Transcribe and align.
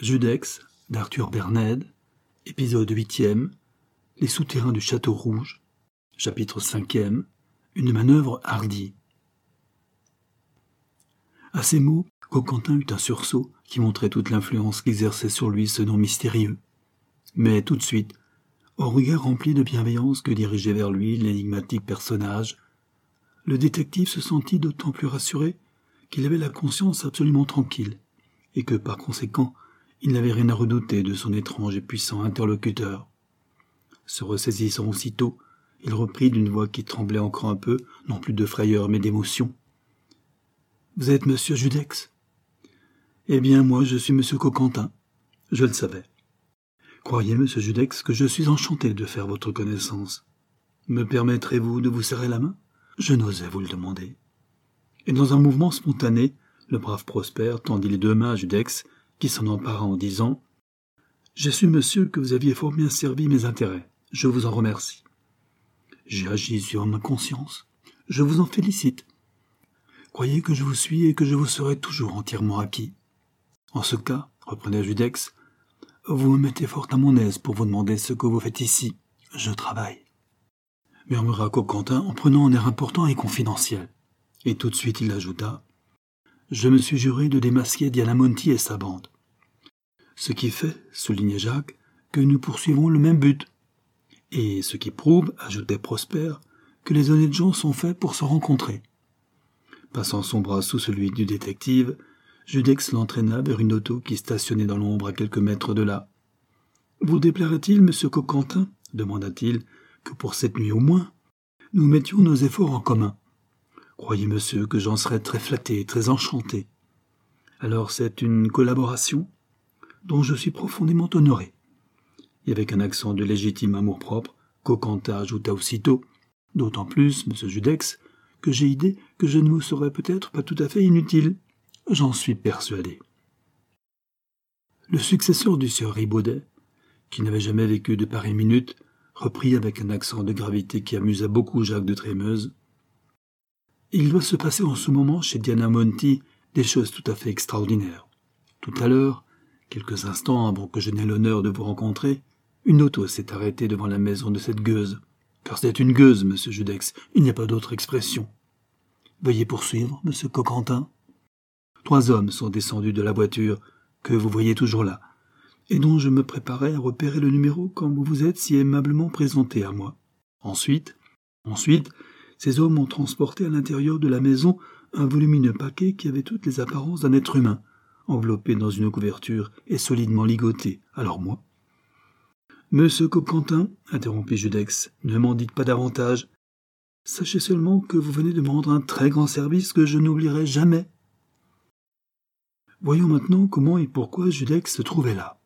Judex 0.00 0.60
d'Arthur 0.90 1.30
Berned, 1.30 1.86
épisode 2.46 2.90
8e, 2.90 3.50
Les 4.18 4.26
souterrains 4.26 4.72
du 4.72 4.80
Château 4.80 5.14
Rouge, 5.14 5.62
chapitre 6.16 6.58
5e, 6.58 7.22
Une 7.76 7.92
manœuvre 7.92 8.40
hardie. 8.42 8.92
À 11.52 11.62
ces 11.62 11.78
mots, 11.78 12.06
Coquentin 12.28 12.76
eut 12.76 12.86
un 12.90 12.98
sursaut 12.98 13.52
qui 13.62 13.78
montrait 13.78 14.08
toute 14.08 14.30
l'influence 14.30 14.82
qu'exerçait 14.82 15.28
sur 15.28 15.48
lui 15.48 15.68
ce 15.68 15.82
nom 15.82 15.96
mystérieux. 15.96 16.58
Mais 17.36 17.62
tout 17.62 17.76
de 17.76 17.82
suite, 17.82 18.14
au 18.78 18.90
regard 18.90 19.22
rempli 19.22 19.54
de 19.54 19.62
bienveillance 19.62 20.22
que 20.22 20.32
dirigeait 20.32 20.72
vers 20.72 20.90
lui 20.90 21.16
l'énigmatique 21.16 21.86
personnage, 21.86 22.56
le 23.44 23.58
détective 23.58 24.08
se 24.08 24.20
sentit 24.20 24.58
d'autant 24.58 24.90
plus 24.90 25.06
rassuré 25.06 25.56
qu'il 26.10 26.26
avait 26.26 26.36
la 26.36 26.48
conscience 26.48 27.04
absolument 27.04 27.44
tranquille, 27.44 28.00
et 28.56 28.64
que 28.64 28.74
par 28.74 28.96
conséquent 28.96 29.54
il 30.04 30.12
n'avait 30.12 30.32
rien 30.32 30.50
à 30.50 30.54
redouter 30.54 31.02
de 31.02 31.14
son 31.14 31.32
étrange 31.32 31.76
et 31.76 31.80
puissant 31.80 32.22
interlocuteur. 32.22 33.08
Se 34.04 34.22
ressaisissant 34.22 34.86
aussitôt, 34.86 35.38
il 35.82 35.94
reprit 35.94 36.30
d'une 36.30 36.50
voix 36.50 36.68
qui 36.68 36.84
tremblait 36.84 37.18
encore 37.18 37.48
un 37.48 37.56
peu, 37.56 37.78
non 38.06 38.18
plus 38.18 38.34
de 38.34 38.44
frayeur 38.44 38.90
mais 38.90 38.98
d'émotion. 38.98 39.54
Vous 40.98 41.10
êtes 41.10 41.24
monsieur 41.24 41.56
Judex 41.56 42.12
Eh 43.28 43.40
bien, 43.40 43.62
moi, 43.62 43.82
je 43.82 43.96
suis 43.96 44.12
monsieur 44.12 44.36
Coquentin. 44.36 44.92
Je 45.50 45.64
le 45.64 45.72
savais. 45.72 46.04
Croyez, 47.02 47.34
monsieur 47.34 47.62
Judex, 47.62 48.02
que 48.02 48.12
je 48.12 48.26
suis 48.26 48.48
enchanté 48.48 48.92
de 48.92 49.06
faire 49.06 49.26
votre 49.26 49.52
connaissance. 49.52 50.26
Me 50.86 51.04
permettrez-vous 51.04 51.80
de 51.80 51.88
vous 51.88 52.02
serrer 52.02 52.28
la 52.28 52.40
main? 52.40 52.56
Je 52.98 53.14
n'osais 53.14 53.48
vous 53.48 53.60
le 53.60 53.68
demander. 53.68 54.18
Et 55.06 55.14
dans 55.14 55.32
un 55.32 55.38
mouvement 55.38 55.70
spontané, 55.70 56.34
le 56.68 56.76
brave 56.76 57.06
Prosper 57.06 57.56
tendit 57.64 57.88
les 57.88 57.98
deux 57.98 58.14
mains 58.14 58.32
à 58.32 58.36
Judex 58.36 58.84
qui 59.18 59.28
s'en 59.28 59.46
empara 59.46 59.84
en 59.84 59.96
disant 59.96 60.42
J'ai 61.34 61.50
su, 61.50 61.66
monsieur, 61.66 62.06
que 62.06 62.20
vous 62.20 62.32
aviez 62.32 62.54
fort 62.54 62.72
bien 62.72 62.90
servi 62.90 63.28
mes 63.28 63.44
intérêts. 63.44 63.88
Je 64.12 64.28
vous 64.28 64.46
en 64.46 64.50
remercie. 64.50 65.04
J'ai 66.06 66.28
agi 66.28 66.60
sur 66.60 66.86
ma 66.86 66.98
conscience. 66.98 67.66
Je 68.08 68.22
vous 68.22 68.40
en 68.40 68.46
félicite. 68.46 69.06
Croyez 70.12 70.42
que 70.42 70.54
je 70.54 70.62
vous 70.62 70.74
suis 70.74 71.06
et 71.06 71.14
que 71.14 71.24
je 71.24 71.34
vous 71.34 71.46
serai 71.46 71.78
toujours 71.78 72.14
entièrement 72.14 72.58
acquis. 72.58 72.92
En 73.72 73.82
ce 73.82 73.96
cas, 73.96 74.28
reprenait 74.46 74.84
Judex, 74.84 75.34
vous 76.06 76.30
me 76.30 76.38
mettez 76.38 76.66
fort 76.66 76.86
à 76.90 76.96
mon 76.96 77.16
aise 77.16 77.38
pour 77.38 77.54
vous 77.54 77.64
demander 77.64 77.96
ce 77.96 78.12
que 78.12 78.26
vous 78.26 78.38
faites 78.38 78.60
ici. 78.60 78.96
Je 79.34 79.50
travaille. 79.50 80.04
Murmura 81.08 81.50
Coquentin 81.50 82.00
en 82.00 82.14
prenant 82.14 82.46
un 82.46 82.52
air 82.52 82.66
important 82.66 83.06
et 83.06 83.14
confidentiel. 83.14 83.88
Et 84.44 84.54
tout 84.54 84.70
de 84.70 84.74
suite 84.74 85.00
il 85.00 85.10
ajouta 85.12 85.64
je 86.50 86.68
me 86.68 86.78
suis 86.78 86.98
juré 86.98 87.28
de 87.28 87.38
démasquer 87.38 87.90
Diana 87.90 88.14
Monti 88.14 88.50
et 88.50 88.58
sa 88.58 88.76
bande. 88.76 89.08
Ce 90.16 90.32
qui 90.32 90.50
fait, 90.50 90.76
soulignait 90.92 91.38
Jacques, 91.38 91.76
que 92.12 92.20
nous 92.20 92.38
poursuivons 92.38 92.88
le 92.88 92.98
même 92.98 93.18
but. 93.18 93.46
Et 94.30 94.62
ce 94.62 94.76
qui 94.76 94.90
prouve, 94.90 95.34
ajoutait 95.38 95.78
Prosper, 95.78 96.34
que 96.84 96.94
les 96.94 97.10
honnêtes 97.10 97.32
gens 97.32 97.52
sont 97.52 97.72
faits 97.72 97.98
pour 97.98 98.14
se 98.14 98.24
rencontrer. 98.24 98.82
Passant 99.92 100.22
son 100.22 100.40
bras 100.40 100.62
sous 100.62 100.78
celui 100.78 101.10
du 101.10 101.24
détective, 101.24 101.96
Judex 102.46 102.92
l'entraîna 102.92 103.40
vers 103.40 103.60
une 103.60 103.72
auto 103.72 104.00
qui 104.00 104.16
stationnait 104.16 104.66
dans 104.66 104.76
l'ombre 104.76 105.08
à 105.08 105.12
quelques 105.12 105.38
mètres 105.38 105.72
de 105.72 105.82
là. 105.82 106.08
Vous 107.00 107.18
déplairait-il, 107.18 107.80
monsieur 107.80 108.08
Coquentin, 108.08 108.68
demanda-t-il, 108.92 109.62
que 110.04 110.12
pour 110.12 110.34
cette 110.34 110.58
nuit 110.58 110.72
au 110.72 110.80
moins, 110.80 111.12
nous 111.72 111.86
mettions 111.86 112.18
nos 112.18 112.34
efforts 112.34 112.72
en 112.72 112.80
commun? 112.80 113.16
Croyez, 113.96 114.26
monsieur, 114.26 114.66
que 114.66 114.78
j'en 114.78 114.96
serais 114.96 115.20
très 115.20 115.38
flatté, 115.38 115.84
très 115.84 116.08
enchanté. 116.08 116.66
Alors 117.60 117.90
c'est 117.90 118.22
une 118.22 118.50
collaboration 118.50 119.28
dont 120.04 120.22
je 120.22 120.34
suis 120.34 120.50
profondément 120.50 121.08
honoré. 121.14 121.54
Et 122.46 122.52
avec 122.52 122.72
un 122.72 122.80
accent 122.80 123.14
de 123.14 123.24
légitime 123.24 123.74
amour-propre, 123.74 124.34
Coquentin 124.62 125.18
ajouta 125.18 125.52
aussitôt 125.52 126.02
D'autant 126.54 126.84
plus, 126.84 127.26
monsieur 127.26 127.48
Judex, 127.48 127.98
que 128.40 128.52
j'ai 128.52 128.66
idée 128.66 128.96
que 129.18 129.26
je 129.26 129.38
ne 129.38 129.48
vous 129.48 129.60
serais 129.60 129.90
peut-être 129.90 130.30
pas 130.30 130.42
tout 130.42 130.56
à 130.58 130.68
fait 130.68 130.84
inutile. 130.84 131.36
J'en 131.90 132.12
suis 132.12 132.34
persuadé. 132.34 133.00
Le 134.88 134.98
successeur 134.98 135.58
du 135.58 135.68
sieur 135.68 135.94
Ribaudet, 135.94 136.46
qui 137.10 137.22
n'avait 137.22 137.40
jamais 137.40 137.66
vécu 137.66 137.96
de 137.96 138.04
pareilles 138.04 138.34
minutes, 138.34 138.76
reprit 139.14 139.56
avec 139.56 139.80
un 139.80 139.90
accent 139.90 140.22
de 140.22 140.32
gravité 140.32 140.82
qui 140.82 140.96
amusa 140.96 141.26
beaucoup 141.26 141.64
Jacques 141.64 141.84
de 141.84 141.94
Trémeuse. 141.94 142.54
Il 143.96 144.08
doit 144.08 144.22
se 144.22 144.34
passer 144.34 144.64
en 144.64 144.74
ce 144.74 144.90
moment 144.90 145.22
chez 145.22 145.38
Diana 145.38 145.68
Monti 145.68 146.20
des 146.56 146.64
choses 146.64 146.90
tout 146.90 147.08
à 147.08 147.14
fait 147.14 147.30
extraordinaires. 147.30 148.08
Tout 148.60 148.74
à 148.80 148.88
l'heure, 148.88 149.24
quelques 149.70 150.04
instants 150.04 150.48
avant 150.48 150.66
que 150.66 150.80
je 150.80 150.90
n'aie 150.90 151.06
l'honneur 151.06 151.42
de 151.42 151.48
vous 151.48 151.62
rencontrer, 151.62 152.20
une 152.64 152.82
auto 152.82 153.06
s'est 153.06 153.32
arrêtée 153.32 153.68
devant 153.68 153.86
la 153.86 153.98
maison 153.98 154.32
de 154.32 154.40
cette 154.40 154.62
gueuse. 154.62 155.00
Car 155.44 155.58
c'est 155.58 155.78
une 155.78 155.92
gueuse, 155.92 156.24
monsieur 156.24 156.50
Judex, 156.50 156.92
il 157.14 157.22
n'y 157.22 157.30
a 157.30 157.34
pas 157.34 157.46
d'autre 157.46 157.72
expression. 157.72 158.26
Veuillez 159.22 159.44
poursuivre, 159.44 160.00
monsieur 160.02 160.28
Coquentin. 160.28 160.88
Trois 161.84 162.10
hommes 162.10 162.32
sont 162.32 162.50
descendus 162.50 162.92
de 162.92 163.02
la 163.02 163.12
voiture, 163.12 163.60
que 164.02 164.14
vous 164.14 164.28
voyez 164.28 164.56
toujours 164.56 164.82
là, 164.82 165.02
et 165.70 165.78
dont 165.78 166.00
je 166.00 166.08
me 166.08 166.24
préparais 166.24 166.74
à 166.74 166.80
repérer 166.80 167.20
le 167.20 167.30
numéro 167.30 167.68
quand 167.68 167.90
vous 167.90 168.02
vous 168.02 168.24
êtes 168.24 168.38
si 168.38 168.56
aimablement 168.56 169.08
présenté 169.08 169.62
à 169.62 169.70
moi. 169.70 169.96
Ensuite, 170.40 170.96
ensuite, 171.44 171.90
ces 172.44 172.60
hommes 172.60 172.78
ont 172.78 172.84
transporté 172.84 173.46
à 173.46 173.48
l'intérieur 173.48 173.98
de 173.98 174.06
la 174.06 174.20
maison 174.20 174.58
un 174.92 175.06
volumineux 175.06 175.54
paquet 175.54 175.94
qui 175.94 176.08
avait 176.08 176.22
toutes 176.22 176.44
les 176.44 176.60
apparences 176.60 177.00
d'un 177.00 177.14
être 177.14 177.36
humain, 177.36 177.62
enveloppé 178.06 178.54
dans 178.54 178.68
une 178.68 178.90
couverture 178.90 179.50
et 179.66 179.78
solidement 179.78 180.26
ligoté. 180.26 180.82
Alors 180.92 181.22
moi 181.22 181.42
Monsieur 182.70 183.08
Coquentin, 183.08 183.70
interrompit 183.90 184.36
Judex, 184.36 184.92
ne 185.04 185.16
m'en 185.16 185.34
dites 185.34 185.52
pas 185.52 185.64
davantage. 185.64 186.28
Sachez 187.04 187.40
seulement 187.40 187.80
que 187.80 187.96
vous 187.96 188.12
venez 188.12 188.34
de 188.34 188.42
me 188.42 188.50
rendre 188.50 188.72
un 188.72 188.82
très 188.82 189.08
grand 189.08 189.26
service 189.26 189.72
que 189.72 189.86
je 189.86 189.98
n'oublierai 189.98 190.44
jamais. 190.44 190.86
Voyons 192.82 193.08
maintenant 193.08 193.46
comment 193.46 193.78
et 193.78 193.88
pourquoi 193.88 194.28
Judex 194.28 194.70
se 194.70 194.82
trouvait 194.82 195.14
là. 195.14 195.40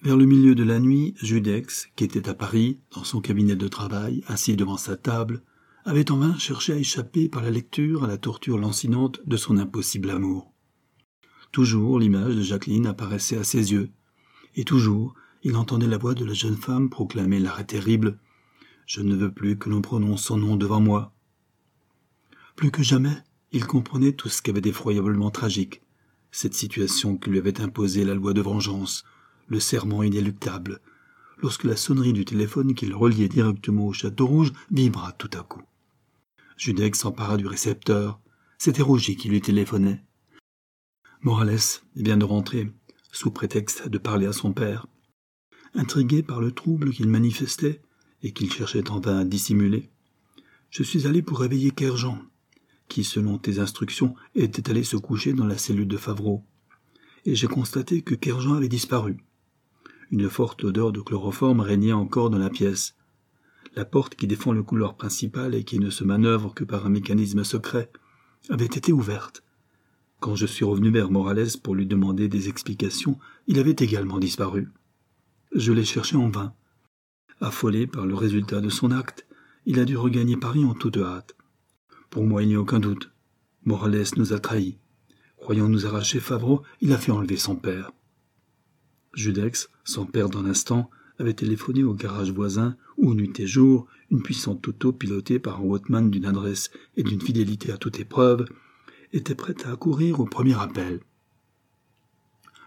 Vers 0.00 0.16
le 0.16 0.24
milieu 0.24 0.54
de 0.54 0.64
la 0.64 0.80
nuit, 0.80 1.12
Judex, 1.20 1.90
qui 1.94 2.04
était 2.04 2.30
à 2.30 2.32
Paris, 2.32 2.80
dans 2.90 3.04
son 3.04 3.20
cabinet 3.20 3.54
de 3.54 3.68
travail, 3.68 4.24
assis 4.28 4.56
devant 4.56 4.78
sa 4.78 4.96
table, 4.96 5.42
avait 5.84 6.10
en 6.10 6.18
vain 6.18 6.38
cherché 6.38 6.72
à 6.72 6.76
échapper 6.76 7.28
par 7.28 7.42
la 7.42 7.50
lecture 7.50 8.04
à 8.04 8.06
la 8.06 8.18
torture 8.18 8.58
lancinante 8.58 9.20
de 9.26 9.36
son 9.36 9.56
impossible 9.56 10.10
amour. 10.10 10.52
Toujours 11.52 11.98
l'image 11.98 12.36
de 12.36 12.42
Jacqueline 12.42 12.86
apparaissait 12.86 13.38
à 13.38 13.44
ses 13.44 13.72
yeux, 13.72 13.90
et 14.56 14.64
toujours 14.64 15.14
il 15.42 15.56
entendait 15.56 15.86
la 15.86 15.98
voix 15.98 16.14
de 16.14 16.24
la 16.24 16.34
jeune 16.34 16.56
femme 16.56 16.90
proclamer 16.90 17.40
l'arrêt 17.40 17.64
terrible 17.64 18.18
Je 18.86 19.00
ne 19.00 19.16
veux 19.16 19.32
plus 19.32 19.56
que 19.56 19.70
l'on 19.70 19.80
prononce 19.80 20.24
son 20.24 20.36
nom 20.36 20.56
devant 20.56 20.80
moi. 20.80 21.14
Plus 22.56 22.70
que 22.70 22.82
jamais, 22.82 23.16
il 23.52 23.66
comprenait 23.66 24.12
tout 24.12 24.28
ce 24.28 24.42
qu'avait 24.42 24.60
d'effroyablement 24.60 25.30
tragique, 25.30 25.82
cette 26.30 26.54
situation 26.54 27.16
que 27.16 27.30
lui 27.30 27.38
avait 27.38 27.60
imposée 27.60 28.04
la 28.04 28.14
loi 28.14 28.32
de 28.32 28.40
vengeance, 28.40 29.04
le 29.48 29.58
serment 29.60 30.02
inéluctable, 30.02 30.80
lorsque 31.42 31.64
la 31.64 31.76
sonnerie 31.76 32.12
du 32.12 32.24
téléphone 32.24 32.74
qui 32.74 32.86
le 32.86 32.96
reliait 32.96 33.28
directement 33.28 33.86
au 33.86 33.92
château 33.92 34.26
rouge 34.26 34.52
vibra 34.70 35.12
tout 35.12 35.30
à 35.32 35.42
coup. 35.42 35.62
Judex 36.56 36.98
s'empara 36.98 37.36
du 37.36 37.46
récepteur. 37.46 38.20
C'était 38.58 38.82
Roger 38.82 39.16
qui 39.16 39.28
lui 39.28 39.40
téléphonait. 39.40 40.04
Morales 41.22 41.80
vient 41.96 42.16
de 42.16 42.24
rentrer, 42.24 42.70
sous 43.12 43.30
prétexte 43.30 43.88
de 43.88 43.98
parler 43.98 44.26
à 44.26 44.32
son 44.32 44.52
père. 44.52 44.86
Intrigué 45.74 46.22
par 46.22 46.40
le 46.40 46.52
trouble 46.52 46.90
qu'il 46.90 47.08
manifestait 47.08 47.80
et 48.22 48.32
qu'il 48.32 48.52
cherchait 48.52 48.90
en 48.90 49.00
vain 49.00 49.20
à 49.20 49.24
dissimuler, 49.24 49.90
je 50.70 50.82
suis 50.82 51.06
allé 51.06 51.22
pour 51.22 51.40
réveiller 51.40 51.72
Kerjean, 51.72 52.18
qui, 52.88 53.04
selon 53.04 53.38
tes 53.38 53.58
instructions, 53.58 54.14
était 54.34 54.70
allé 54.70 54.84
se 54.84 54.96
coucher 54.96 55.32
dans 55.32 55.46
la 55.46 55.58
cellule 55.58 55.88
de 55.88 55.96
Favreau. 55.96 56.44
Et 57.24 57.34
j'ai 57.34 57.48
constaté 57.48 58.02
que 58.02 58.14
Kerjean 58.14 58.54
avait 58.54 58.68
disparu. 58.68 59.16
Une 60.10 60.28
forte 60.28 60.64
odeur 60.64 60.92
de 60.92 61.00
chloroforme 61.00 61.60
régnait 61.60 61.92
encore 61.92 62.30
dans 62.30 62.38
la 62.38 62.50
pièce, 62.50 62.96
la 63.76 63.84
porte 63.84 64.16
qui 64.16 64.26
défend 64.26 64.52
le 64.52 64.64
couloir 64.64 64.96
principal 64.96 65.54
et 65.54 65.62
qui 65.62 65.78
ne 65.78 65.90
se 65.90 66.02
manœuvre 66.02 66.52
que 66.52 66.64
par 66.64 66.86
un 66.86 66.90
mécanisme 66.90 67.44
secret 67.44 67.90
avait 68.48 68.64
été 68.64 68.92
ouverte. 68.92 69.44
Quand 70.18 70.34
je 70.34 70.46
suis 70.46 70.64
revenu 70.64 70.90
vers 70.90 71.10
Morales 71.10 71.58
pour 71.62 71.74
lui 71.74 71.86
demander 71.86 72.28
des 72.28 72.48
explications, 72.48 73.18
il 73.46 73.58
avait 73.58 73.76
également 73.78 74.18
disparu. 74.18 74.68
Je 75.54 75.72
l'ai 75.72 75.84
cherché 75.84 76.16
en 76.16 76.28
vain. 76.28 76.54
Affolé 77.40 77.86
par 77.86 78.06
le 78.06 78.14
résultat 78.14 78.60
de 78.60 78.68
son 78.68 78.90
acte, 78.90 79.26
il 79.64 79.78
a 79.78 79.84
dû 79.84 79.96
regagner 79.96 80.36
Paris 80.36 80.64
en 80.64 80.74
toute 80.74 80.96
hâte. 80.96 81.36
Pour 82.10 82.24
moi, 82.24 82.42
il 82.42 82.48
n'y 82.48 82.56
a 82.56 82.60
aucun 82.60 82.80
doute. 82.80 83.12
Morales 83.64 84.04
nous 84.16 84.32
a 84.32 84.40
trahis. 84.40 84.78
Croyant 85.36 85.68
nous 85.68 85.86
arracher 85.86 86.20
Favreau, 86.20 86.62
il 86.80 86.92
a 86.92 86.98
fait 86.98 87.12
enlever 87.12 87.36
son 87.36 87.56
père. 87.56 87.92
Judex, 89.14 89.68
sans 89.84 90.06
perdre 90.06 90.38
un 90.38 90.46
instant, 90.46 90.90
avait 91.18 91.34
téléphoné 91.34 91.82
au 91.82 91.94
garage 91.94 92.32
voisin 92.32 92.76
où, 92.96 93.14
nuit 93.14 93.38
et 93.38 93.46
jour, 93.46 93.86
une 94.10 94.22
puissante 94.22 94.66
auto 94.66 94.92
pilotée 94.92 95.38
par 95.38 95.60
un 95.60 95.64
Wattman 95.64 96.10
d'une 96.10 96.26
adresse 96.26 96.70
et 96.96 97.02
d'une 97.02 97.20
fidélité 97.20 97.72
à 97.72 97.76
toute 97.76 98.00
épreuve 98.00 98.46
était 99.12 99.34
prête 99.34 99.66
à 99.66 99.72
accourir 99.72 100.20
au 100.20 100.24
premier 100.24 100.58
appel. 100.58 101.00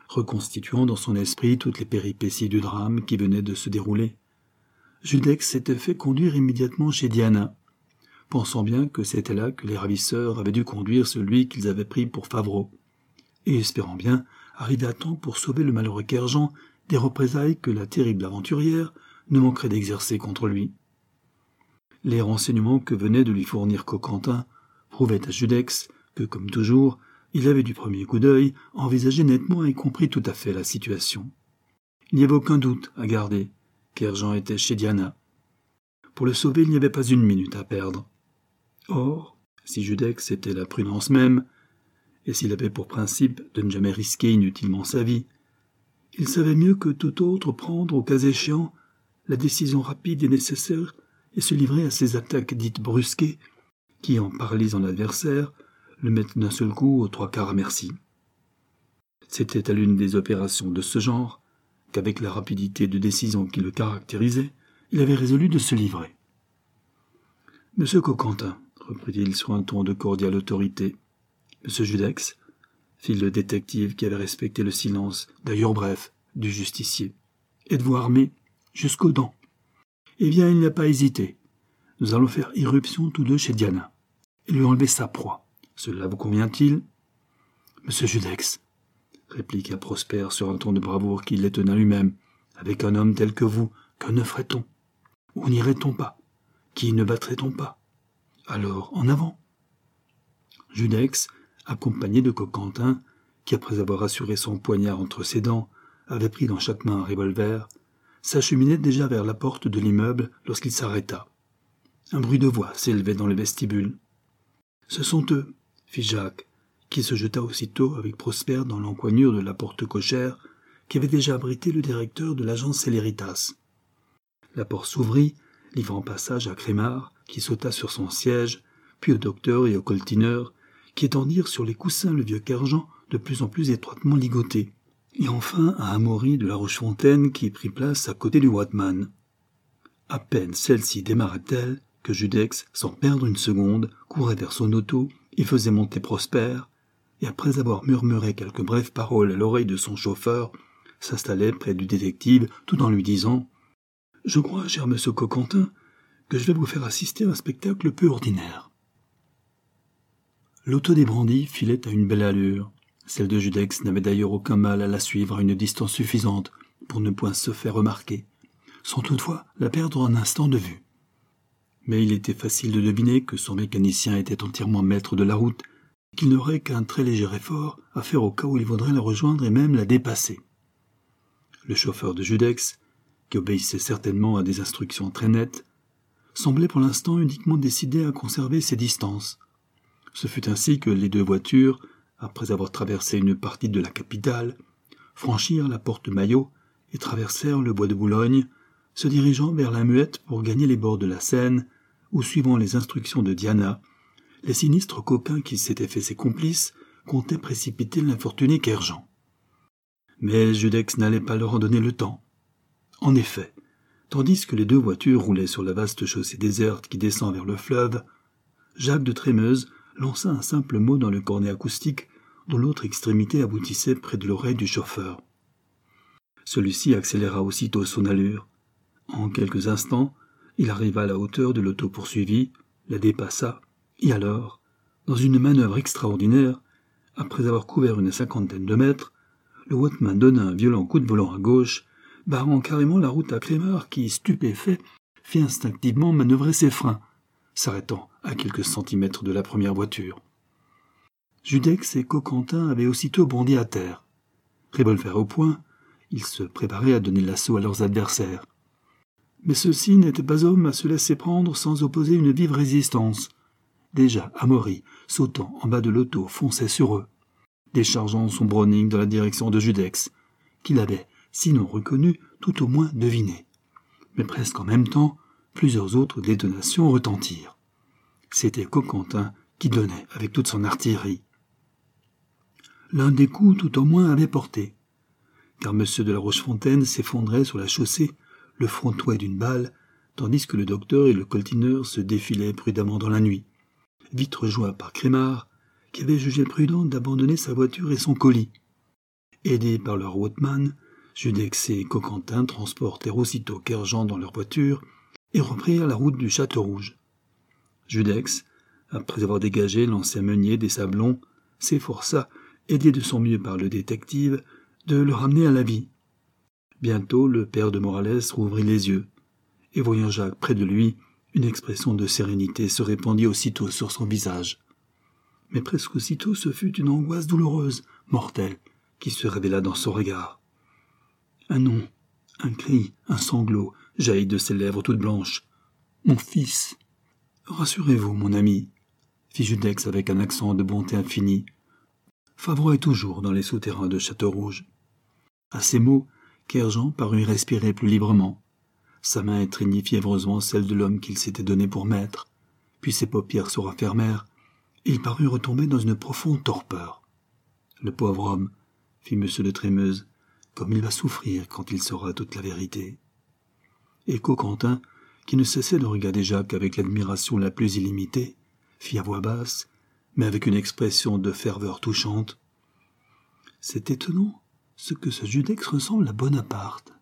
reconstituant 0.09 0.85
dans 0.85 0.95
son 0.95 1.15
esprit 1.15 1.57
toutes 1.57 1.79
les 1.79 1.85
péripéties 1.85 2.49
du 2.49 2.61
drame 2.61 3.03
qui 3.03 3.17
venait 3.17 3.41
de 3.41 3.55
se 3.55 3.69
dérouler. 3.69 4.15
Judex 5.01 5.49
s'était 5.49 5.75
fait 5.75 5.97
conduire 5.97 6.35
immédiatement 6.35 6.91
chez 6.91 7.09
Diana, 7.09 7.55
pensant 8.29 8.61
bien 8.61 8.87
que 8.87 9.03
c'était 9.03 9.33
là 9.33 9.51
que 9.51 9.65
les 9.65 9.75
ravisseurs 9.75 10.39
avaient 10.39 10.51
dû 10.51 10.65
conduire 10.65 11.07
celui 11.07 11.47
qu'ils 11.47 11.67
avaient 11.67 11.83
pris 11.83 12.05
pour 12.05 12.27
Favreau, 12.27 12.69
et 13.47 13.57
espérant 13.57 13.95
bien 13.95 14.23
arriver 14.55 14.87
à 14.87 14.93
temps 14.93 15.15
pour 15.15 15.37
sauver 15.37 15.63
le 15.63 15.71
malheureux 15.71 16.03
Kerjean 16.03 16.51
des 16.89 16.97
représailles 16.97 17.59
que 17.59 17.71
la 17.71 17.87
terrible 17.87 18.25
aventurière 18.25 18.93
ne 19.29 19.39
manquerait 19.39 19.69
d'exercer 19.69 20.17
contre 20.17 20.47
lui. 20.47 20.71
Les 22.03 22.21
renseignements 22.21 22.79
que 22.79 22.95
venait 22.95 23.23
de 23.23 23.31
lui 23.31 23.45
fournir 23.45 23.85
Coquentin 23.85 24.45
prouvaient 24.89 25.27
à 25.27 25.31
Judex 25.31 25.87
que, 26.15 26.23
comme 26.23 26.49
toujours, 26.49 26.99
il 27.33 27.47
avait 27.47 27.63
du 27.63 27.73
premier 27.73 28.05
coup 28.05 28.19
d'œil 28.19 28.53
envisagé 28.73 29.23
nettement 29.23 29.63
et 29.63 29.73
compris 29.73 30.09
tout 30.09 30.23
à 30.25 30.33
fait 30.33 30.53
la 30.53 30.63
situation. 30.63 31.31
Il 32.11 32.17
n'y 32.17 32.23
avait 32.23 32.33
aucun 32.33 32.57
doute 32.57 32.91
à 32.95 33.07
garder, 33.07 33.49
qu'Erjean 33.95 34.33
était 34.33 34.57
chez 34.57 34.75
Diana. 34.75 35.15
Pour 36.13 36.25
le 36.25 36.33
sauver, 36.33 36.61
il 36.61 36.69
n'y 36.69 36.75
avait 36.75 36.89
pas 36.89 37.03
une 37.03 37.23
minute 37.23 37.55
à 37.55 37.63
perdre. 37.63 38.07
Or, 38.87 39.37
si 39.65 39.83
Judex 39.83 40.29
était 40.29 40.53
la 40.53 40.65
prudence 40.65 41.09
même, 41.09 41.45
et 42.25 42.33
s'il 42.33 42.53
avait 42.53 42.69
pour 42.69 42.87
principe 42.87 43.41
de 43.53 43.61
ne 43.61 43.69
jamais 43.69 43.91
risquer 43.91 44.31
inutilement 44.31 44.83
sa 44.83 45.03
vie, 45.03 45.25
il 46.17 46.27
savait 46.27 46.55
mieux 46.55 46.75
que 46.75 46.89
tout 46.89 47.23
autre 47.23 47.51
prendre, 47.51 47.95
au 47.95 48.03
cas 48.03 48.19
échéant, 48.19 48.73
la 49.27 49.35
décision 49.35 49.81
rapide 49.81 50.23
et 50.23 50.29
nécessaire 50.29 50.95
et 51.35 51.41
se 51.41 51.55
livrer 51.55 51.85
à 51.85 51.91
ces 51.91 52.15
attaques 52.15 52.53
dites 52.53 52.81
brusquées 52.81 53.39
qui, 54.01 54.19
en 54.19 54.29
paralysant 54.29 54.79
l'adversaire, 54.79 55.51
le 55.99 56.11
mettent 56.11 56.37
d'un 56.37 56.51
seul 56.51 56.69
coup 56.69 57.01
aux 57.01 57.07
trois 57.07 57.31
quarts 57.31 57.49
à 57.49 57.53
merci. 57.53 57.91
C'était 59.27 59.71
à 59.71 59.73
l'une 59.73 59.95
des 59.95 60.15
opérations 60.15 60.69
de 60.69 60.81
ce 60.81 60.99
genre 60.99 61.41
qu'avec 61.91 62.19
la 62.19 62.31
rapidité 62.31 62.87
de 62.87 62.99
décision 62.99 63.45
qui 63.45 63.61
le 63.61 63.71
caractérisait, 63.71 64.51
il 64.91 65.01
avait 65.01 65.15
résolu 65.15 65.49
de 65.49 65.57
se 65.57 65.73
livrer. 65.73 66.15
Monsieur 67.77 68.01
Coquentin, 68.01 68.59
reprit-il 68.79 69.35
sur 69.35 69.53
un 69.53 69.63
ton 69.63 69.83
de 69.83 69.93
cordiale 69.93 70.35
autorité, 70.35 70.95
Monsieur 71.63 71.85
Judex, 71.85 72.35
fit 72.97 73.13
le 73.15 73.31
détective 73.31 73.95
qui 73.95 74.05
avait 74.05 74.17
respecté 74.17 74.63
le 74.63 74.71
silence, 74.71 75.27
d'ailleurs 75.45 75.73
bref, 75.73 76.11
du 76.35 76.51
justicier. 76.51 77.13
Êtes-vous 77.69 77.95
armé 77.95 78.31
jusqu'aux 78.73 79.13
dents 79.13 79.33
Eh 80.19 80.29
bien, 80.29 80.49
il 80.49 80.59
n'a 80.59 80.71
pas 80.71 80.87
hésité. 80.87 81.37
Nous 82.01 82.13
allons 82.13 82.27
faire 82.27 82.51
irruption 82.55 83.09
tous 83.09 83.23
deux 83.23 83.37
chez 83.37 83.53
Diana 83.53 83.93
et 84.47 84.51
lui 84.51 84.65
enlever 84.65 84.87
sa 84.87 85.07
proie. 85.07 85.45
Cela 85.75 86.07
vous 86.07 86.17
convient-il 86.17 86.81
Monsieur 87.85 88.07
Judex, 88.07 88.61
répliqua 89.29 89.77
Prosper 89.77 90.27
sur 90.31 90.49
un 90.49 90.57
ton 90.57 90.73
de 90.73 90.79
bravoure 90.81 91.23
qui 91.23 91.37
l'étonna 91.37 91.75
lui-même. 91.75 92.15
Avec 92.55 92.83
un 92.83 92.95
homme 92.95 93.15
tel 93.15 93.33
que 93.33 93.45
vous, 93.45 93.71
que 93.99 94.11
ne 94.11 94.23
ferait-on? 94.23 94.63
Où 95.35 95.49
n'irait-on 95.49 95.93
pas? 95.93 96.17
Qui 96.75 96.93
ne 96.93 97.03
battrait-on 97.03 97.51
pas? 97.51 97.79
Alors, 98.47 98.91
en 98.93 99.07
avant 99.07 99.39
Judex, 100.73 101.27
accompagné 101.65 102.21
de 102.21 102.31
Coquentin, 102.31 103.01
qui 103.45 103.55
après 103.55 103.79
avoir 103.79 104.03
assuré 104.03 104.35
son 104.35 104.57
poignard 104.57 104.99
entre 104.99 105.23
ses 105.23 105.41
dents, 105.41 105.69
avait 106.07 106.29
pris 106.29 106.47
dans 106.47 106.59
chaque 106.59 106.85
main 106.85 106.97
un 106.97 107.03
revolver, 107.03 107.67
s'acheminait 108.21 108.77
déjà 108.77 109.07
vers 109.07 109.23
la 109.23 109.33
porte 109.33 109.67
de 109.67 109.79
l'immeuble 109.79 110.31
lorsqu'il 110.45 110.71
s'arrêta. 110.71 111.27
Un 112.11 112.19
bruit 112.19 112.39
de 112.39 112.47
voix 112.47 112.71
s'élevait 112.75 113.15
dans 113.15 113.27
le 113.27 113.35
vestibule. 113.35 113.97
Ce 114.87 115.03
sont 115.03 115.25
eux, 115.31 115.53
fit 115.85 116.03
Jacques, 116.03 116.47
qui 116.89 117.03
se 117.03 117.15
jeta 117.15 117.41
aussitôt 117.41 117.95
avec 117.95 118.17
Prosper 118.17 118.63
dans 118.65 118.79
l'encoignure 118.79 119.33
de 119.33 119.41
la 119.41 119.53
porte 119.53 119.85
cochère 119.85 120.37
qui 120.89 120.97
avait 120.97 121.07
déjà 121.07 121.35
abrité 121.35 121.71
le 121.71 121.81
directeur 121.81 122.35
de 122.35 122.43
l'agence 122.43 122.79
Céléritas. 122.79 123.53
La 124.55 124.65
porte 124.65 124.85
s'ouvrit, 124.85 125.33
livrant 125.73 126.01
passage 126.01 126.47
à 126.47 126.55
Crémard, 126.55 127.13
qui 127.27 127.41
sauta 127.41 127.71
sur 127.71 127.91
son 127.91 128.09
siège, 128.09 128.63
puis 128.99 129.13
au 129.13 129.17
docteur 129.17 129.65
et 129.65 129.75
au 129.75 129.81
coltineur, 129.81 130.53
qui 130.95 131.05
étendirent 131.05 131.47
sur 131.47 131.65
les 131.65 131.73
coussins 131.73 132.13
le 132.13 132.23
vieux 132.23 132.39
Kerjean 132.39 132.87
de 133.09 133.17
plus 133.17 133.41
en 133.41 133.47
plus 133.47 133.69
étroitement 133.69 134.15
ligoté, 134.15 134.73
et 135.15 135.27
enfin 135.27 135.75
à 135.77 135.93
Amaury 135.93 136.37
de 136.37 136.47
la 136.47 136.55
Rochefontaine 136.55 137.31
qui 137.31 137.49
prit 137.49 137.69
place 137.69 138.09
à 138.09 138.13
côté 138.13 138.39
du 138.39 138.47
Watman. 138.47 139.11
À 140.09 140.19
peine 140.19 140.53
celle-ci 140.53 141.03
démarra-t-elle 141.03 141.81
que 142.03 142.13
Judex, 142.13 142.65
sans 142.73 142.89
perdre 142.89 143.25
une 143.25 143.37
seconde, 143.37 143.89
courait 144.09 144.35
vers 144.35 144.51
son 144.51 144.71
auto 144.73 145.09
et 145.37 145.43
faisait 145.43 145.71
monter 145.71 145.99
Prosper, 145.99 146.59
et 147.21 147.27
après 147.27 147.59
avoir 147.59 147.85
murmuré 147.85 148.33
quelques 148.33 148.61
brèves 148.61 148.91
paroles 148.91 149.31
à 149.31 149.35
l'oreille 149.35 149.65
de 149.65 149.77
son 149.77 149.95
chauffeur, 149.95 150.51
s'installait 150.99 151.53
près 151.53 151.73
du 151.73 151.85
détective 151.85 152.49
tout 152.65 152.81
en 152.81 152.89
lui 152.89 153.03
disant 153.03 153.49
Je 154.25 154.39
crois, 154.39 154.67
cher 154.67 154.87
monsieur 154.87 155.11
Coquentin, 155.11 155.69
que 156.29 156.37
je 156.37 156.45
vais 156.45 156.53
vous 156.53 156.65
faire 156.65 156.83
assister 156.83 157.25
à 157.25 157.29
un 157.29 157.35
spectacle 157.35 157.91
peu 157.91 158.07
ordinaire. 158.07 158.72
L'auto 160.65 160.93
des 160.93 161.03
brandis 161.03 161.45
filait 161.45 161.85
à 161.85 161.91
une 161.91 162.07
belle 162.07 162.23
allure. 162.23 162.71
Celle 163.05 163.27
de 163.27 163.37
Judex 163.37 163.83
n'avait 163.83 163.99
d'ailleurs 163.99 164.31
aucun 164.31 164.55
mal 164.55 164.81
à 164.81 164.87
la 164.87 164.99
suivre 164.99 165.35
à 165.35 165.41
une 165.41 165.55
distance 165.55 165.91
suffisante 165.91 166.53
pour 166.87 167.01
ne 167.01 167.09
point 167.09 167.33
se 167.33 167.51
faire 167.51 167.73
remarquer, 167.73 168.25
sans 168.81 169.01
toutefois 169.01 169.45
la 169.59 169.69
perdre 169.69 170.05
un 170.05 170.15
instant 170.15 170.47
de 170.47 170.57
vue. 170.57 170.81
Mais 171.85 172.01
il 172.01 172.13
était 172.13 172.33
facile 172.33 172.71
de 172.71 172.79
deviner 172.79 173.25
que 173.25 173.35
son 173.35 173.55
mécanicien 173.55 174.15
était 174.15 174.41
entièrement 174.41 174.83
maître 174.83 175.17
de 175.17 175.25
la 175.25 175.35
route 175.35 175.61
qu'il 176.15 176.29
n'aurait 176.29 176.61
qu'un 176.61 176.83
très 176.83 177.03
léger 177.03 177.27
effort 177.35 177.77
à 177.93 178.01
faire 178.01 178.23
au 178.23 178.31
cas 178.31 178.47
où 178.47 178.55
il 178.55 178.65
voudrait 178.65 178.93
la 178.93 179.01
rejoindre 179.01 179.43
et 179.43 179.49
même 179.49 179.75
la 179.75 179.83
dépasser. 179.83 180.39
Le 181.65 181.75
chauffeur 181.75 182.13
de 182.13 182.23
Judex, 182.23 182.79
qui 183.29 183.37
obéissait 183.37 183.79
certainement 183.79 184.37
à 184.37 184.43
des 184.43 184.61
instructions 184.61 185.11
très 185.11 185.27
nettes, 185.27 185.65
semblait 186.33 186.69
pour 186.69 186.79
l'instant 186.79 187.19
uniquement 187.19 187.57
décidé 187.57 188.05
à 188.05 188.13
conserver 188.13 188.61
ses 188.61 188.77
distances. 188.77 189.39
Ce 190.13 190.27
fut 190.27 190.47
ainsi 190.47 190.79
que 190.79 190.89
les 190.89 191.09
deux 191.09 191.23
voitures, 191.23 191.79
après 192.17 192.51
avoir 192.51 192.71
traversé 192.71 193.17
une 193.17 193.35
partie 193.35 193.69
de 193.69 193.81
la 193.81 193.89
capitale, 193.89 194.57
franchirent 195.15 195.67
la 195.67 195.79
porte 195.79 196.07
Maillot 196.07 196.51
et 196.91 196.97
traversèrent 196.97 197.61
le 197.61 197.73
bois 197.73 197.87
de 197.87 197.95
Boulogne, 197.95 198.47
se 198.93 199.07
dirigeant 199.07 199.51
vers 199.51 199.71
la 199.71 199.83
Muette 199.83 200.19
pour 200.19 200.43
gagner 200.43 200.67
les 200.67 200.77
bords 200.77 200.99
de 200.99 201.07
la 201.07 201.19
Seine, 201.19 201.67
où, 202.11 202.21
suivant 202.21 202.57
les 202.57 202.75
instructions 202.75 203.23
de 203.23 203.33
Diana, 203.33 203.81
les 204.43 204.53
sinistres 204.53 205.03
coquins 205.03 205.41
qui 205.41 205.57
s'étaient 205.57 205.87
fait 205.87 206.01
ses 206.01 206.15
complices 206.15 206.73
comptaient 207.07 207.37
précipiter 207.37 208.01
l'infortuné 208.01 208.59
Kerjean. 208.59 209.07
Mais 210.19 210.53
Judex 210.53 210.97
n'allait 210.97 211.19
pas 211.19 211.35
leur 211.35 211.55
en 211.55 211.59
donner 211.59 211.79
le 211.79 211.91
temps. 211.91 212.23
En 213.01 213.15
effet, 213.15 213.53
tandis 214.09 214.45
que 214.45 214.55
les 214.55 214.65
deux 214.65 214.77
voitures 214.77 215.21
roulaient 215.21 215.47
sur 215.47 215.63
la 215.63 215.73
vaste 215.73 216.05
chaussée 216.05 216.37
déserte 216.37 216.87
qui 216.87 216.97
descend 216.97 217.33
vers 217.33 217.45
le 217.45 217.57
fleuve, 217.57 218.03
Jacques 218.75 219.03
de 219.03 219.11
Trémeuse 219.11 219.69
lança 219.95 220.29
un 220.29 220.41
simple 220.41 220.79
mot 220.79 220.97
dans 220.97 221.09
le 221.09 221.21
cornet 221.21 221.49
acoustique 221.49 222.07
dont 222.47 222.57
l'autre 222.57 222.85
extrémité 222.85 223.41
aboutissait 223.41 223.95
près 223.95 224.17
de 224.17 224.27
l'oreille 224.27 224.55
du 224.55 224.67
chauffeur. 224.67 225.21
Celui-ci 226.45 226.93
accéléra 226.93 227.41
aussitôt 227.41 227.85
son 227.85 228.05
allure. 228.05 228.47
En 229.07 229.29
quelques 229.29 229.67
instants, 229.67 230.13
il 230.57 230.69
arriva 230.69 231.03
à 231.03 231.07
la 231.07 231.17
hauteur 231.17 231.53
de 231.53 231.61
l'auto 231.61 231.89
poursuivie, 231.89 232.51
la 232.89 232.99
dépassa 232.99 233.61
et 233.99 234.11
alors, 234.11 234.61
dans 235.07 235.15
une 235.15 235.39
manœuvre 235.39 235.77
extraordinaire, 235.77 236.61
après 237.15 237.47
avoir 237.47 237.65
couvert 237.65 237.99
une 237.99 238.11
cinquantaine 238.11 238.65
de 238.65 238.75
mètres, 238.75 239.13
le 239.67 239.75
Watman 239.75 240.17
donna 240.17 240.43
un 240.43 240.53
violent 240.53 240.85
coup 240.85 240.99
de 240.99 241.07
volant 241.07 241.33
à 241.33 241.39
gauche, 241.39 241.85
barrant 242.27 242.59
carrément 242.59 242.97
la 242.97 243.09
route 243.09 243.31
à 243.31 243.39
Clémar 243.39 243.89
qui, 243.89 244.09
stupéfait, 244.09 244.79
fit 245.23 245.39
instinctivement 245.39 246.11
manœuvrer 246.11 246.53
ses 246.53 246.69
freins, 246.69 246.99
s'arrêtant 247.53 248.09
à 248.23 248.35
quelques 248.35 248.65
centimètres 248.65 249.23
de 249.23 249.31
la 249.31 249.43
première 249.43 249.73
voiture. 249.73 250.19
Judex 251.43 251.97
et 251.97 252.03
Coquentin 252.05 252.69
avaient 252.69 252.85
aussitôt 252.87 253.25
bondi 253.25 253.57
à 253.57 253.65
terre. 253.65 254.05
Revolver 254.71 255.17
au 255.17 255.25
poing, 255.25 255.61
ils 256.11 256.23
se 256.23 256.43
préparaient 256.43 256.93
à 256.93 256.99
donner 256.99 257.21
l'assaut 257.21 257.57
à 257.57 257.61
leurs 257.61 257.83
adversaires. 257.83 258.45
Mais 259.45 259.53
ceux-ci 259.53 259.97
n'étaient 259.97 260.23
pas 260.23 260.45
hommes 260.45 260.67
à 260.67 260.73
se 260.73 260.87
laisser 260.87 261.15
prendre 261.15 261.55
sans 261.55 261.83
opposer 261.83 262.15
une 262.15 262.31
vive 262.31 262.53
résistance. 262.53 263.29
Déjà, 263.93 264.31
Amaury, 264.35 264.83
sautant 265.07 265.53
en 265.61 265.67
bas 265.67 265.81
de 265.81 265.89
l'auto, 265.89 266.27
fonçait 266.27 266.69
sur 266.69 266.95
eux, 266.95 267.07
déchargeant 267.73 268.29
son 268.29 268.45
Browning 268.45 268.87
dans 268.87 268.97
la 268.97 269.05
direction 269.05 269.51
de 269.51 269.59
Judex, 269.59 270.11
qu'il 270.63 270.79
avait, 270.79 271.07
sinon 271.31 271.65
reconnu, 271.65 272.19
tout 272.39 272.63
au 272.63 272.67
moins 272.67 272.89
deviné. 272.93 273.45
Mais 274.15 274.23
presque 274.23 274.59
en 274.59 274.63
même 274.63 274.87
temps, 274.87 275.17
plusieurs 275.53 275.95
autres 275.97 276.21
détonations 276.21 276.89
retentirent. 276.89 277.57
C'était 278.33 278.65
Coquentin 278.65 279.33
qui 279.59 279.69
donnait 279.69 280.05
avec 280.11 280.33
toute 280.33 280.47
son 280.47 280.63
artillerie. 280.63 281.23
L'un 282.91 283.11
des 283.11 283.27
coups, 283.27 283.57
tout 283.57 283.79
au 283.79 283.85
moins, 283.85 284.11
avait 284.11 284.27
porté, 284.27 284.75
car 285.61 285.71
M. 285.71 285.85
de 285.99 286.11
la 286.11 286.19
Rochefontaine 286.19 286.83
s'effondrait 286.83 287.45
sur 287.45 287.57
la 287.57 287.67
chaussée, 287.67 288.11
le 288.57 288.67
front 288.67 288.91
d'une 288.91 289.37
balle, 289.37 289.71
tandis 290.15 290.45
que 290.45 290.57
le 290.57 290.65
docteur 290.65 291.07
et 291.07 291.13
le 291.13 291.25
coltineur 291.25 291.85
se 291.85 292.01
défilaient 292.01 292.53
prudemment 292.53 292.97
dans 292.97 293.09
la 293.09 293.21
nuit 293.21 293.45
vite 294.13 294.35
rejoint 294.35 294.73
par 294.73 294.93
Crémard, 294.93 295.47
qui 295.91 296.03
avait 296.03 296.19
jugé 296.19 296.43
prudent 296.43 296.85
d'abandonner 296.85 297.37
sa 297.37 297.53
voiture 297.53 297.91
et 297.91 297.97
son 297.97 298.13
colis. 298.13 298.49
Aidés 299.43 299.79
par 299.79 299.97
leur 299.97 300.17
woodman, 300.17 300.75
Judex 301.15 301.69
et 301.69 301.83
Coquentin 301.83 302.45
transportèrent 302.45 303.17
aussitôt 303.17 303.59
Kerjean 303.59 304.05
dans 304.05 304.17
leur 304.17 304.33
voiture 304.33 304.81
et 305.33 305.41
reprirent 305.41 305.87
la 305.87 305.95
route 305.95 306.17
du 306.17 306.29
Château 306.29 306.63
Rouge. 306.63 306.97
Judex, 307.87 308.45
après 308.89 309.23
avoir 309.23 309.39
dégagé 309.39 309.85
l'ancien 309.85 310.21
meunier 310.21 310.57
des 310.57 310.69
Sablons, 310.69 311.19
s'efforça, 311.59 312.29
aidé 312.69 312.91
de 312.91 313.01
son 313.01 313.19
mieux 313.19 313.41
par 313.41 313.57
le 313.57 313.69
détective, 313.69 314.43
de 314.85 314.97
le 314.97 315.13
ramener 315.13 315.47
à 315.47 315.51
la 315.51 315.63
vie. 315.63 315.89
Bientôt 316.81 317.27
le 317.27 317.45
père 317.45 317.71
de 317.71 317.79
Morales 317.79 318.21
rouvrit 318.31 318.63
les 318.63 318.89
yeux, 318.89 319.07
et 319.73 319.81
voyant 319.81 320.09
Jacques 320.11 320.39
près 320.39 320.55
de 320.55 320.65
lui, 320.65 320.97
une 321.33 321.45
expression 321.45 321.93
de 321.93 322.05
sérénité 322.05 322.69
se 322.69 322.83
répandit 322.83 323.25
aussitôt 323.25 323.69
sur 323.69 323.91
son 323.91 324.05
visage. 324.05 324.59
Mais 325.49 325.61
presque 325.61 325.95
aussitôt 325.95 326.35
ce 326.35 326.51
fut 326.51 326.77
une 326.77 326.89
angoisse 326.89 327.27
douloureuse, 327.27 327.83
mortelle, 328.07 328.57
qui 328.99 329.09
se 329.09 329.27
révéla 329.27 329.61
dans 329.61 329.75
son 329.75 329.91
regard. 329.91 330.39
Un 331.49 331.59
nom, 331.59 331.87
un 332.39 332.51
cri, 332.51 332.93
un 333.07 333.17
sanglot 333.17 333.73
jaillit 333.97 334.27
de 334.27 334.37
ses 334.37 334.53
lèvres 334.53 334.81
toutes 334.81 334.99
blanches. 334.99 335.45
Mon 336.05 336.17
fils. 336.17 336.75
Rassurez-vous, 337.45 338.13
mon 338.13 338.31
ami, 338.31 338.69
fit 339.27 339.43
Judex 339.43 339.87
avec 339.87 340.09
un 340.09 340.21
accent 340.21 340.53
de 340.53 340.63
bonté 340.63 340.95
infinie. 340.95 341.45
Favreau 342.37 342.71
est 342.71 342.77
toujours 342.77 343.21
dans 343.21 343.33
les 343.33 343.41
souterrains 343.41 343.89
de 343.89 343.99
Château-Rouge. 343.99 344.65
À 345.51 345.59
ces 345.59 345.79
mots, 345.79 346.07
Kerjean 346.47 346.91
parut 346.91 347.25
respirer 347.25 347.73
plus 347.73 347.89
librement. 347.89 348.41
Sa 349.01 349.23
main 349.23 349.41
étreignit 349.41 349.83
fiévreusement 349.83 350.39
celle 350.39 350.65
de 350.67 350.73
l'homme 350.73 351.01
qu'il 351.01 351.17
s'était 351.17 351.43
donné 351.43 351.67
pour 351.67 351.85
maître, 351.85 352.27
puis 352.79 352.93
ses 352.93 353.07
paupières 353.07 353.49
se 353.49 353.59
refermèrent, 353.59 354.25
et 354.85 354.91
il 354.91 355.01
parut 355.01 355.27
retomber 355.27 355.67
dans 355.67 355.79
une 355.79 355.95
profonde 355.95 356.45
torpeur. 356.45 357.01
Le 357.81 357.91
pauvre 357.91 358.23
homme, 358.23 358.51
fit 359.01 359.15
M. 359.15 359.27
de 359.27 359.51
Trémeuse, 359.51 360.07
comme 360.55 360.71
il 360.71 360.81
va 360.81 360.91
souffrir 360.91 361.49
quand 361.49 361.71
il 361.71 361.83
saura 361.83 362.13
toute 362.13 362.35
la 362.35 362.41
vérité. 362.41 362.97
Et 364.07 364.19
qui 365.25 365.37
ne 365.37 365.43
cessait 365.43 365.79
de 365.79 365.85
regarder 365.85 366.23
Jacques 366.23 366.53
avec 366.53 366.77
l'admiration 366.77 367.37
la 367.37 367.51
plus 367.51 367.75
illimitée, 367.75 368.35
fit 368.79 368.99
à 368.99 369.03
voix 369.03 369.21
basse, 369.21 369.67
mais 370.15 370.25
avec 370.25 370.45
une 370.45 370.53
expression 370.53 371.17
de 371.17 371.31
ferveur 371.31 371.79
touchante. 371.79 372.39
C'est 373.61 373.89
étonnant 373.89 374.41
ce 374.75 374.93
que 374.93 375.11
ce 375.11 375.25
Judex 375.25 375.65
ressemble 375.67 376.07
à 376.07 376.13
Bonaparte. 376.13 376.92